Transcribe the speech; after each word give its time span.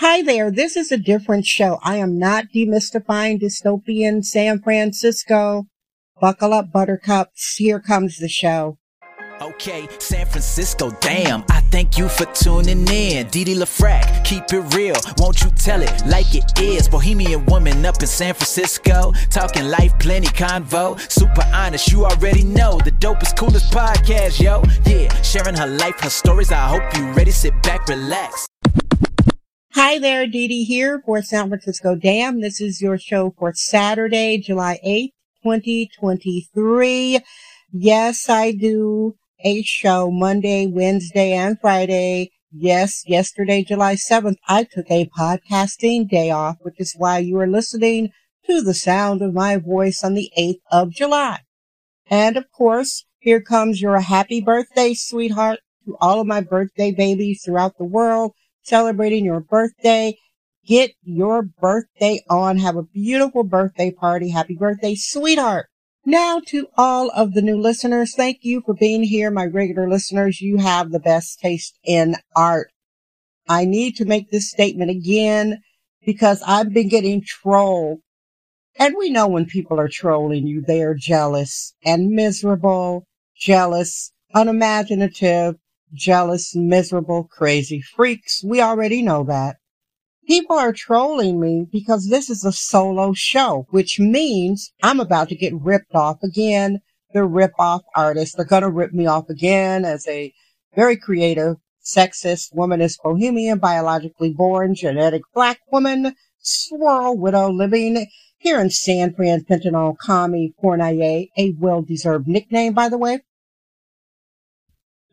Hi 0.00 0.22
there. 0.22 0.52
This 0.52 0.76
is 0.76 0.92
a 0.92 0.96
different 0.96 1.44
show. 1.44 1.80
I 1.82 1.96
am 1.96 2.20
not 2.20 2.44
demystifying 2.54 3.42
dystopian 3.42 4.24
San 4.24 4.62
Francisco. 4.62 5.66
Buckle 6.20 6.52
up, 6.52 6.70
buttercups. 6.70 7.56
Here 7.56 7.80
comes 7.80 8.18
the 8.18 8.28
show. 8.28 8.78
Okay, 9.42 9.88
San 9.98 10.24
Francisco, 10.26 10.92
damn. 11.00 11.42
I 11.50 11.62
thank 11.72 11.98
you 11.98 12.08
for 12.08 12.26
tuning 12.26 12.86
in. 12.86 13.26
Didi 13.30 13.56
LaFrac, 13.56 14.24
keep 14.24 14.44
it 14.52 14.72
real. 14.72 14.94
Won't 15.18 15.42
you 15.42 15.50
tell 15.50 15.82
it 15.82 16.06
like 16.06 16.32
it 16.32 16.60
is? 16.60 16.88
Bohemian 16.88 17.44
woman 17.46 17.84
up 17.84 18.00
in 18.00 18.06
San 18.06 18.34
Francisco. 18.34 19.12
Talking 19.30 19.64
life, 19.68 19.98
plenty 19.98 20.28
convo. 20.28 20.96
Super 21.10 21.42
honest, 21.52 21.90
you 21.90 22.04
already 22.04 22.44
know. 22.44 22.78
The 22.84 22.92
dopest, 22.92 23.36
coolest 23.36 23.72
podcast, 23.72 24.40
yo. 24.40 24.62
Yeah, 24.86 25.12
sharing 25.22 25.56
her 25.56 25.66
life, 25.66 25.98
her 26.00 26.10
stories. 26.10 26.52
I 26.52 26.68
hope 26.68 26.96
you 26.96 27.10
ready. 27.14 27.32
Sit 27.32 27.60
back, 27.64 27.88
relax. 27.88 28.47
Hi 29.80 30.00
there, 30.00 30.26
Dee 30.26 30.48
Dee 30.48 30.64
here 30.64 31.00
for 31.06 31.22
San 31.22 31.46
Francisco 31.46 31.94
Damn. 31.94 32.40
This 32.40 32.60
is 32.60 32.82
your 32.82 32.98
show 32.98 33.32
for 33.38 33.52
Saturday, 33.54 34.36
July 34.36 34.80
8th, 34.84 35.12
2023. 35.44 37.20
Yes, 37.70 38.28
I 38.28 38.50
do 38.50 39.14
a 39.44 39.62
show 39.62 40.10
Monday, 40.10 40.66
Wednesday, 40.66 41.30
and 41.30 41.60
Friday. 41.60 42.32
Yes, 42.50 43.04
yesterday, 43.06 43.62
July 43.62 43.94
7th, 43.94 44.34
I 44.48 44.64
took 44.64 44.90
a 44.90 45.08
podcasting 45.16 46.08
day 46.08 46.32
off, 46.32 46.56
which 46.62 46.80
is 46.80 46.96
why 46.98 47.18
you 47.18 47.38
are 47.38 47.46
listening 47.46 48.10
to 48.48 48.60
the 48.60 48.74
sound 48.74 49.22
of 49.22 49.32
my 49.32 49.58
voice 49.58 50.02
on 50.02 50.14
the 50.14 50.32
8th 50.36 50.58
of 50.72 50.90
July. 50.90 51.42
And 52.10 52.36
of 52.36 52.50
course, 52.50 53.04
here 53.20 53.40
comes 53.40 53.80
your 53.80 54.00
happy 54.00 54.40
birthday, 54.40 54.94
sweetheart, 54.94 55.60
to 55.84 55.96
all 56.00 56.20
of 56.20 56.26
my 56.26 56.40
birthday 56.40 56.90
babies 56.90 57.42
throughout 57.44 57.78
the 57.78 57.84
world 57.84 58.32
celebrating 58.68 59.24
your 59.24 59.40
birthday. 59.40 60.14
Get 60.66 60.92
your 61.02 61.42
birthday 61.42 62.20
on. 62.28 62.58
Have 62.58 62.76
a 62.76 62.82
beautiful 62.82 63.42
birthday 63.42 63.90
party. 63.90 64.28
Happy 64.28 64.54
birthday, 64.54 64.94
sweetheart. 64.94 65.68
Now 66.04 66.40
to 66.48 66.68
all 66.76 67.10
of 67.10 67.34
the 67.34 67.42
new 67.42 67.60
listeners, 67.60 68.14
thank 68.14 68.38
you 68.42 68.62
for 68.64 68.74
being 68.74 69.02
here. 69.02 69.30
My 69.30 69.46
regular 69.46 69.88
listeners, 69.88 70.40
you 70.40 70.58
have 70.58 70.90
the 70.90 71.00
best 71.00 71.40
taste 71.40 71.78
in 71.84 72.16
art. 72.36 72.70
I 73.48 73.64
need 73.64 73.96
to 73.96 74.04
make 74.04 74.30
this 74.30 74.50
statement 74.50 74.90
again 74.90 75.62
because 76.04 76.42
I've 76.46 76.72
been 76.72 76.88
getting 76.88 77.22
trolled. 77.22 78.00
And 78.78 78.94
we 78.96 79.10
know 79.10 79.26
when 79.26 79.46
people 79.46 79.80
are 79.80 79.88
trolling 79.88 80.46
you, 80.46 80.62
they 80.62 80.82
are 80.82 80.94
jealous 80.94 81.74
and 81.84 82.10
miserable, 82.10 83.06
jealous, 83.36 84.12
unimaginative, 84.34 85.56
jealous, 85.92 86.54
miserable, 86.54 87.24
crazy 87.24 87.80
freaks. 87.80 88.42
We 88.44 88.60
already 88.60 89.02
know 89.02 89.24
that. 89.24 89.56
People 90.26 90.56
are 90.56 90.72
trolling 90.72 91.40
me 91.40 91.66
because 91.72 92.08
this 92.08 92.28
is 92.28 92.44
a 92.44 92.52
solo 92.52 93.12
show, 93.14 93.66
which 93.70 93.98
means 93.98 94.72
I'm 94.82 95.00
about 95.00 95.28
to 95.30 95.36
get 95.36 95.54
ripped 95.54 95.94
off 95.94 96.18
again. 96.22 96.80
The 97.14 97.24
rip 97.24 97.52
off 97.58 97.82
artists. 97.94 98.36
They're 98.36 98.44
going 98.44 98.62
to 98.62 98.68
rip 98.70 98.92
me 98.92 99.06
off 99.06 99.30
again 99.30 99.86
as 99.86 100.06
a 100.06 100.32
very 100.76 100.96
creative, 100.98 101.56
sexist, 101.82 102.54
womanist, 102.54 102.98
bohemian, 103.02 103.58
biologically 103.58 104.34
born, 104.34 104.74
genetic 104.74 105.22
black 105.32 105.60
woman, 105.72 106.14
swirl 106.40 107.16
widow 107.16 107.50
living 107.50 108.06
here 108.36 108.60
in 108.60 108.70
San 108.70 109.14
Fran, 109.14 109.44
Fentanyl, 109.44 109.96
Commie, 109.98 110.52
Fournier, 110.60 111.24
a 111.38 111.54
well-deserved 111.58 112.28
nickname, 112.28 112.74
by 112.74 112.88
the 112.88 112.98
way. 112.98 113.20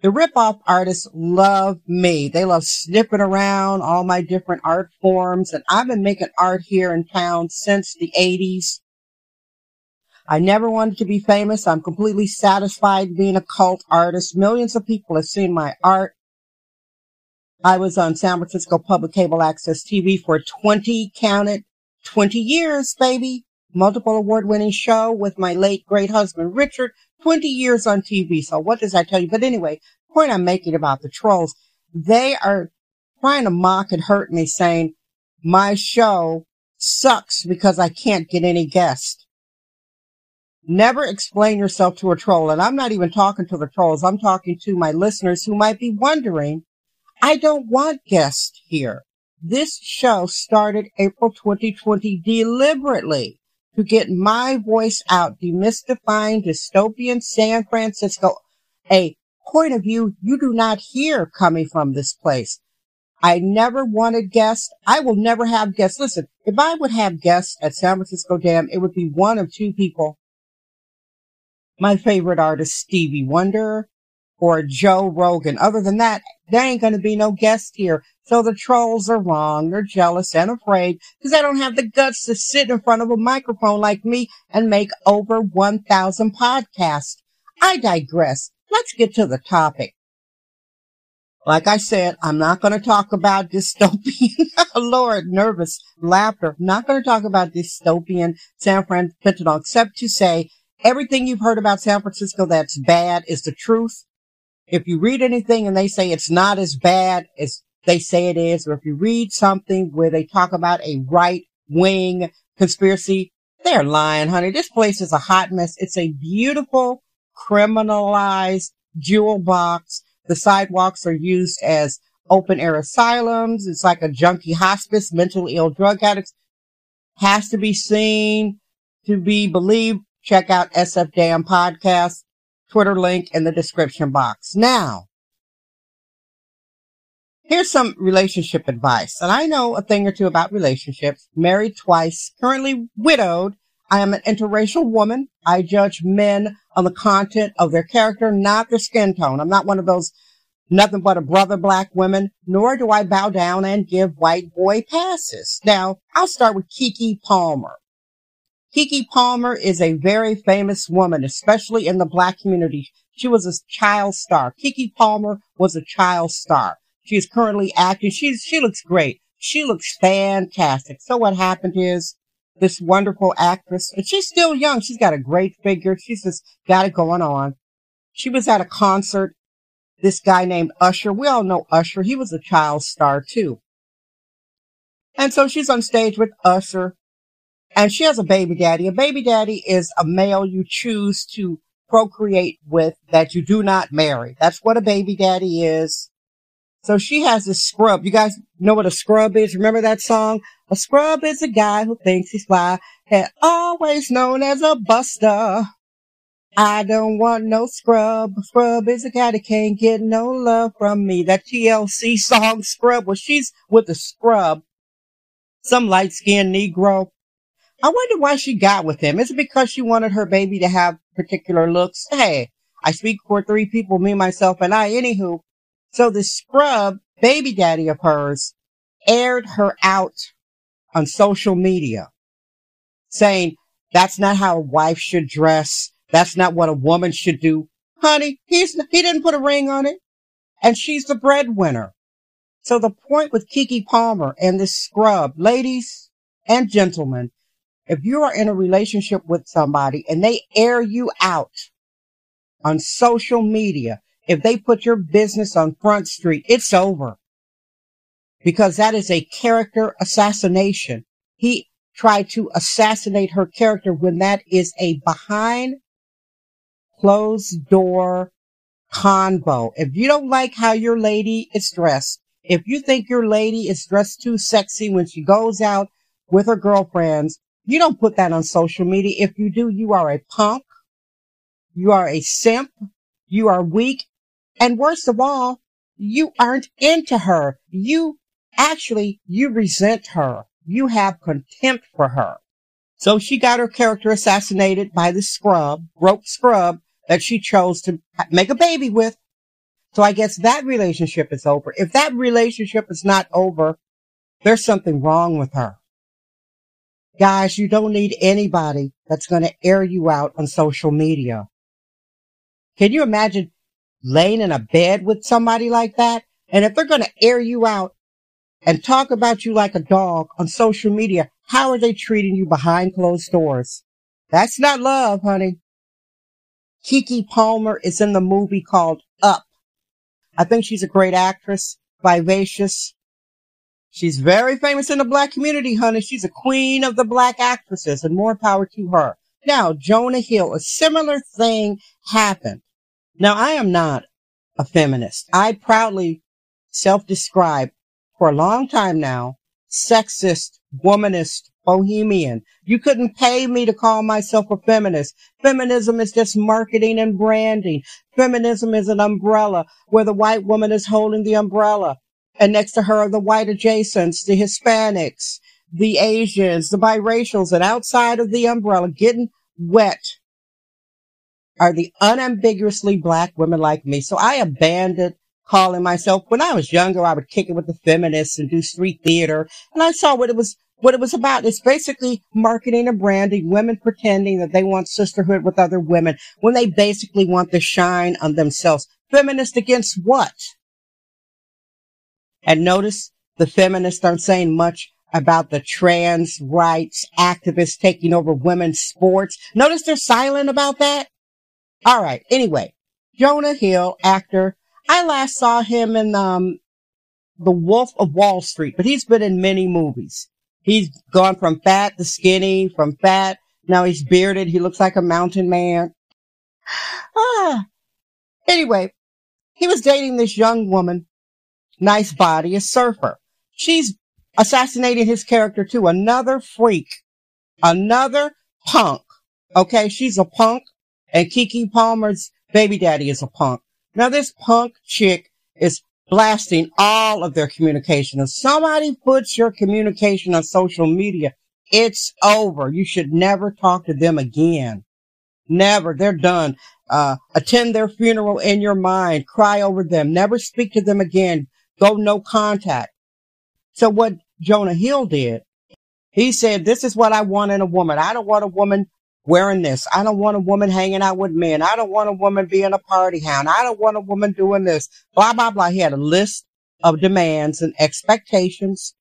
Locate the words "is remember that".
199.36-200.02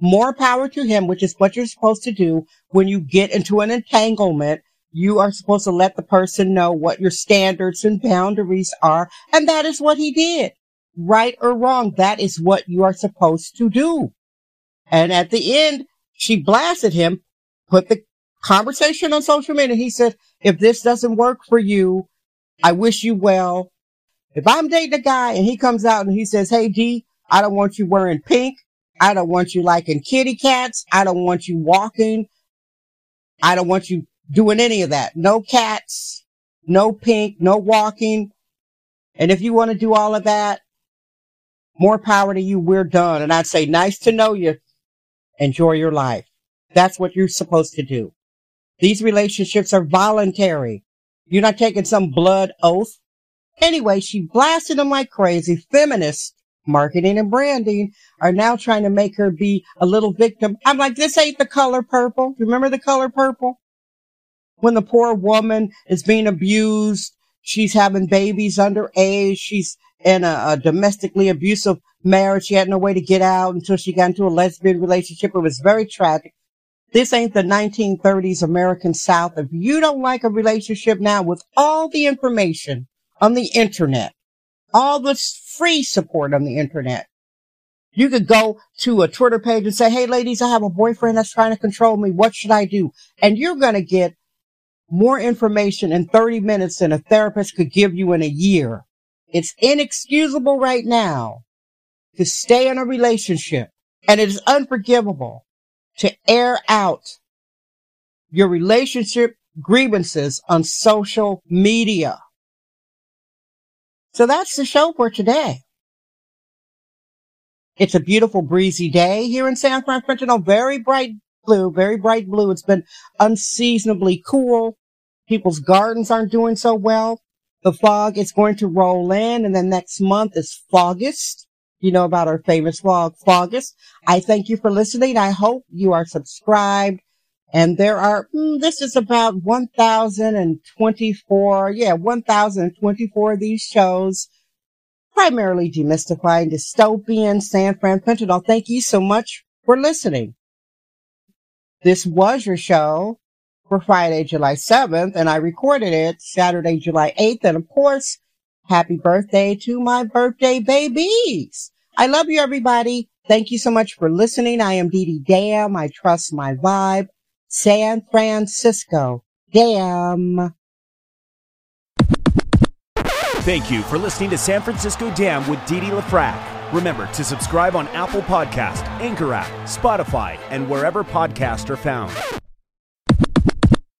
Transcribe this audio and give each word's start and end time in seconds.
More 0.00 0.32
power 0.32 0.68
to 0.68 0.84
him, 0.84 1.06
which 1.06 1.22
is 1.22 1.34
what 1.38 1.56
you're 1.56 1.66
supposed 1.66 2.02
to 2.04 2.12
do 2.12 2.44
when 2.68 2.88
you 2.88 3.00
get 3.00 3.30
into 3.30 3.60
an 3.60 3.70
entanglement. 3.70 4.62
You 4.90 5.18
are 5.18 5.32
supposed 5.32 5.64
to 5.64 5.70
let 5.70 5.96
the 5.96 6.02
person 6.02 6.54
know 6.54 6.72
what 6.72 7.00
your 7.00 7.10
standards 7.10 7.84
and 7.84 8.00
boundaries 8.00 8.72
are. 8.82 9.10
And 9.32 9.48
that 9.48 9.66
is 9.66 9.80
what 9.80 9.98
he 9.98 10.12
did 10.12 10.52
right 10.98 11.36
or 11.40 11.56
wrong, 11.56 11.94
that 11.96 12.20
is 12.20 12.40
what 12.40 12.68
you 12.68 12.82
are 12.82 12.92
supposed 12.92 13.56
to 13.56 13.70
do. 13.70 14.10
And 14.90 15.12
at 15.12 15.30
the 15.30 15.56
end, 15.56 15.86
she 16.12 16.42
blasted 16.42 16.92
him, 16.92 17.22
put 17.68 17.88
the 17.88 18.02
conversation 18.42 19.12
on 19.12 19.22
social 19.22 19.54
media. 19.54 19.76
He 19.76 19.90
said, 19.90 20.16
if 20.40 20.58
this 20.58 20.82
doesn't 20.82 21.16
work 21.16 21.40
for 21.48 21.58
you, 21.58 22.08
I 22.62 22.72
wish 22.72 23.02
you 23.04 23.14
well. 23.14 23.70
If 24.34 24.46
I'm 24.46 24.68
dating 24.68 24.94
a 24.94 25.02
guy 25.02 25.32
and 25.32 25.44
he 25.44 25.56
comes 25.56 25.84
out 25.84 26.06
and 26.06 26.14
he 26.14 26.24
says, 26.24 26.50
Hey 26.50 26.68
D, 26.68 27.04
I 27.30 27.40
don't 27.40 27.54
want 27.54 27.78
you 27.78 27.86
wearing 27.86 28.20
pink. 28.20 28.58
I 29.00 29.14
don't 29.14 29.28
want 29.28 29.54
you 29.54 29.62
liking 29.62 30.00
kitty 30.00 30.34
cats. 30.34 30.84
I 30.92 31.04
don't 31.04 31.24
want 31.24 31.46
you 31.46 31.58
walking. 31.58 32.26
I 33.42 33.54
don't 33.54 33.68
want 33.68 33.90
you 33.90 34.06
doing 34.30 34.60
any 34.60 34.82
of 34.82 34.90
that. 34.90 35.16
No 35.16 35.40
cats, 35.40 36.24
no 36.66 36.92
pink, 36.92 37.36
no 37.40 37.56
walking. 37.56 38.32
And 39.14 39.30
if 39.30 39.40
you 39.40 39.52
want 39.52 39.70
to 39.70 39.78
do 39.78 39.94
all 39.94 40.14
of 40.14 40.24
that, 40.24 40.60
more 41.78 41.98
power 41.98 42.34
to 42.34 42.40
you. 42.40 42.58
We're 42.58 42.84
done. 42.84 43.22
And 43.22 43.32
I'd 43.32 43.46
say, 43.46 43.66
nice 43.66 43.98
to 44.00 44.12
know 44.12 44.32
you. 44.32 44.58
Enjoy 45.38 45.72
your 45.72 45.92
life. 45.92 46.26
That's 46.74 46.98
what 46.98 47.14
you're 47.14 47.28
supposed 47.28 47.74
to 47.74 47.82
do. 47.82 48.12
These 48.80 49.02
relationships 49.02 49.72
are 49.72 49.84
voluntary. 49.84 50.84
You're 51.26 51.42
not 51.42 51.58
taking 51.58 51.84
some 51.84 52.10
blood 52.10 52.52
oath. 52.62 52.98
Anyway, 53.60 54.00
she 54.00 54.28
blasted 54.32 54.78
him 54.78 54.88
like 54.88 55.10
crazy. 55.10 55.56
Feminists, 55.70 56.32
marketing 56.66 57.18
and 57.18 57.30
branding 57.30 57.92
are 58.20 58.32
now 58.32 58.54
trying 58.56 58.84
to 58.84 58.90
make 58.90 59.16
her 59.16 59.30
be 59.30 59.64
a 59.78 59.86
little 59.86 60.12
victim. 60.12 60.56
I'm 60.64 60.78
like, 60.78 60.94
this 60.94 61.18
ain't 61.18 61.38
the 61.38 61.46
color 61.46 61.82
purple. 61.82 62.34
Remember 62.38 62.68
the 62.68 62.78
color 62.78 63.08
purple? 63.08 63.60
When 64.56 64.74
the 64.74 64.82
poor 64.82 65.14
woman 65.14 65.70
is 65.88 66.02
being 66.02 66.26
abused, 66.26 67.12
she's 67.42 67.72
having 67.72 68.06
babies 68.06 68.58
underage, 68.58 69.38
she's 69.38 69.76
in 70.04 70.24
a, 70.24 70.44
a 70.48 70.56
domestically 70.56 71.28
abusive 71.28 71.78
marriage. 72.04 72.46
She 72.46 72.54
had 72.54 72.68
no 72.68 72.78
way 72.78 72.94
to 72.94 73.00
get 73.00 73.22
out 73.22 73.54
until 73.54 73.76
she 73.76 73.92
got 73.92 74.10
into 74.10 74.26
a 74.26 74.28
lesbian 74.28 74.80
relationship. 74.80 75.32
It 75.34 75.40
was 75.40 75.60
very 75.60 75.86
tragic. 75.86 76.32
This 76.92 77.12
ain't 77.12 77.34
the 77.34 77.42
1930s 77.42 78.42
American 78.42 78.94
South. 78.94 79.36
If 79.36 79.48
you 79.50 79.80
don't 79.80 80.00
like 80.00 80.24
a 80.24 80.30
relationship 80.30 81.00
now 81.00 81.22
with 81.22 81.42
all 81.56 81.88
the 81.88 82.06
information 82.06 82.88
on 83.20 83.34
the 83.34 83.50
internet, 83.54 84.14
all 84.72 84.98
this 84.98 85.40
free 85.56 85.82
support 85.82 86.32
on 86.32 86.44
the 86.44 86.56
internet, 86.56 87.06
you 87.92 88.08
could 88.08 88.26
go 88.26 88.58
to 88.78 89.02
a 89.02 89.08
Twitter 89.08 89.38
page 89.38 89.64
and 89.64 89.74
say, 89.74 89.90
Hey 89.90 90.06
ladies, 90.06 90.40
I 90.40 90.48
have 90.48 90.62
a 90.62 90.70
boyfriend 90.70 91.18
that's 91.18 91.32
trying 91.32 91.52
to 91.52 91.60
control 91.60 91.96
me. 91.96 92.10
What 92.10 92.34
should 92.34 92.52
I 92.52 92.64
do? 92.64 92.92
And 93.20 93.36
you're 93.36 93.56
going 93.56 93.74
to 93.74 93.82
get 93.82 94.14
more 94.90 95.20
information 95.20 95.92
in 95.92 96.06
30 96.06 96.40
minutes 96.40 96.78
than 96.78 96.92
a 96.92 96.98
therapist 96.98 97.56
could 97.56 97.70
give 97.70 97.94
you 97.94 98.12
in 98.12 98.22
a 98.22 98.26
year. 98.26 98.84
It's 99.26 99.54
inexcusable 99.58 100.58
right 100.58 100.86
now 100.86 101.40
to 102.16 102.24
stay 102.24 102.68
in 102.68 102.78
a 102.78 102.84
relationship 102.84 103.68
and 104.06 104.20
it 104.20 104.28
is 104.28 104.40
unforgivable 104.46 105.44
to 105.98 106.14
air 106.26 106.58
out 106.68 107.18
your 108.30 108.48
relationship 108.48 109.36
grievances 109.60 110.40
on 110.48 110.64
social 110.64 111.42
media. 111.48 112.20
So 114.14 114.26
that's 114.26 114.56
the 114.56 114.64
show 114.64 114.92
for 114.96 115.10
today. 115.10 115.60
It's 117.76 117.94
a 117.94 118.00
beautiful 118.00 118.42
breezy 118.42 118.90
day 118.90 119.28
here 119.28 119.46
in 119.46 119.54
San 119.54 119.82
Francisco. 119.84 120.26
Oh, 120.28 120.38
very 120.38 120.78
bright 120.78 121.12
blue, 121.44 121.70
very 121.70 121.96
bright 121.96 122.26
blue. 122.26 122.50
It's 122.50 122.62
been 122.62 122.84
unseasonably 123.20 124.22
cool. 124.26 124.76
People's 125.28 125.60
gardens 125.60 126.10
aren't 126.10 126.32
doing 126.32 126.56
so 126.56 126.74
well. 126.74 127.20
The 127.62 127.72
fog 127.72 128.18
is 128.18 128.32
going 128.32 128.56
to 128.56 128.66
roll 128.66 129.12
in 129.12 129.44
and 129.44 129.54
then 129.54 129.68
next 129.68 130.00
month 130.00 130.36
is 130.36 130.62
Fogust 130.72 131.47
you 131.80 131.92
know 131.92 132.04
about 132.04 132.28
our 132.28 132.42
famous 132.42 132.80
vlog, 132.80 133.14
Fogus. 133.24 133.74
I 134.06 134.20
thank 134.20 134.48
you 134.48 134.56
for 134.56 134.70
listening. 134.70 135.16
I 135.16 135.30
hope 135.30 135.64
you 135.70 135.92
are 135.92 136.04
subscribed. 136.04 137.00
And 137.52 137.78
there 137.78 137.96
are, 137.96 138.28
mm, 138.34 138.60
this 138.60 138.82
is 138.82 138.94
about 138.94 139.42
1,024, 139.42 141.70
yeah, 141.70 141.94
1,024 141.94 143.32
of 143.32 143.40
these 143.40 143.62
shows, 143.62 144.28
primarily 145.14 145.70
demystifying 145.70 146.52
dystopian 146.52 147.40
San 147.40 147.78
Fran 147.78 148.00
Fentanyl. 148.00 148.44
Thank 148.44 148.68
you 148.68 148.82
so 148.82 149.00
much 149.00 149.46
for 149.64 149.78
listening. 149.78 150.34
This 151.82 152.04
was 152.04 152.44
your 152.44 152.58
show 152.58 153.18
for 153.68 153.80
Friday, 153.80 154.24
July 154.24 154.54
7th, 154.54 155.12
and 155.14 155.30
I 155.30 155.36
recorded 155.36 155.92
it 155.92 156.20
Saturday, 156.20 156.78
July 156.78 157.14
8th. 157.18 157.44
And 157.44 157.56
of 157.56 157.68
course, 157.68 158.18
Happy 158.68 158.98
birthday 158.98 159.54
to 159.62 159.80
my 159.80 160.04
birthday 160.04 160.60
babies. 160.60 161.72
I 161.96 162.06
love 162.06 162.28
you, 162.28 162.38
everybody. 162.40 163.08
Thank 163.26 163.50
you 163.50 163.58
so 163.58 163.70
much 163.70 163.94
for 163.94 164.10
listening. 164.10 164.60
I 164.60 164.74
am 164.74 164.90
Dee 164.90 165.06
Dee 165.06 165.18
Dam. 165.20 165.74
I 165.74 165.88
trust 165.88 166.34
my 166.34 166.54
vibe. 166.54 167.08
San 167.48 168.02
Francisco. 168.10 169.24
Damn. 169.52 170.54
Thank 172.96 173.70
you 173.70 173.80
for 173.82 173.96
listening 173.96 174.28
to 174.30 174.38
San 174.38 174.60
Francisco 174.60 175.10
Damn 175.14 175.48
with 175.48 175.64
Dee 175.66 175.80
Dee 175.80 175.86
LaFrac. 175.86 176.72
Remember 176.72 177.06
to 177.06 177.24
subscribe 177.24 177.74
on 177.74 177.88
Apple 177.88 178.20
Podcast, 178.22 178.86
Anchor 179.00 179.32
app, 179.32 179.48
Spotify, 179.66 180.38
and 180.50 180.68
wherever 180.68 181.02
podcasts 181.02 181.70
are 181.70 181.76
found. 181.76 182.12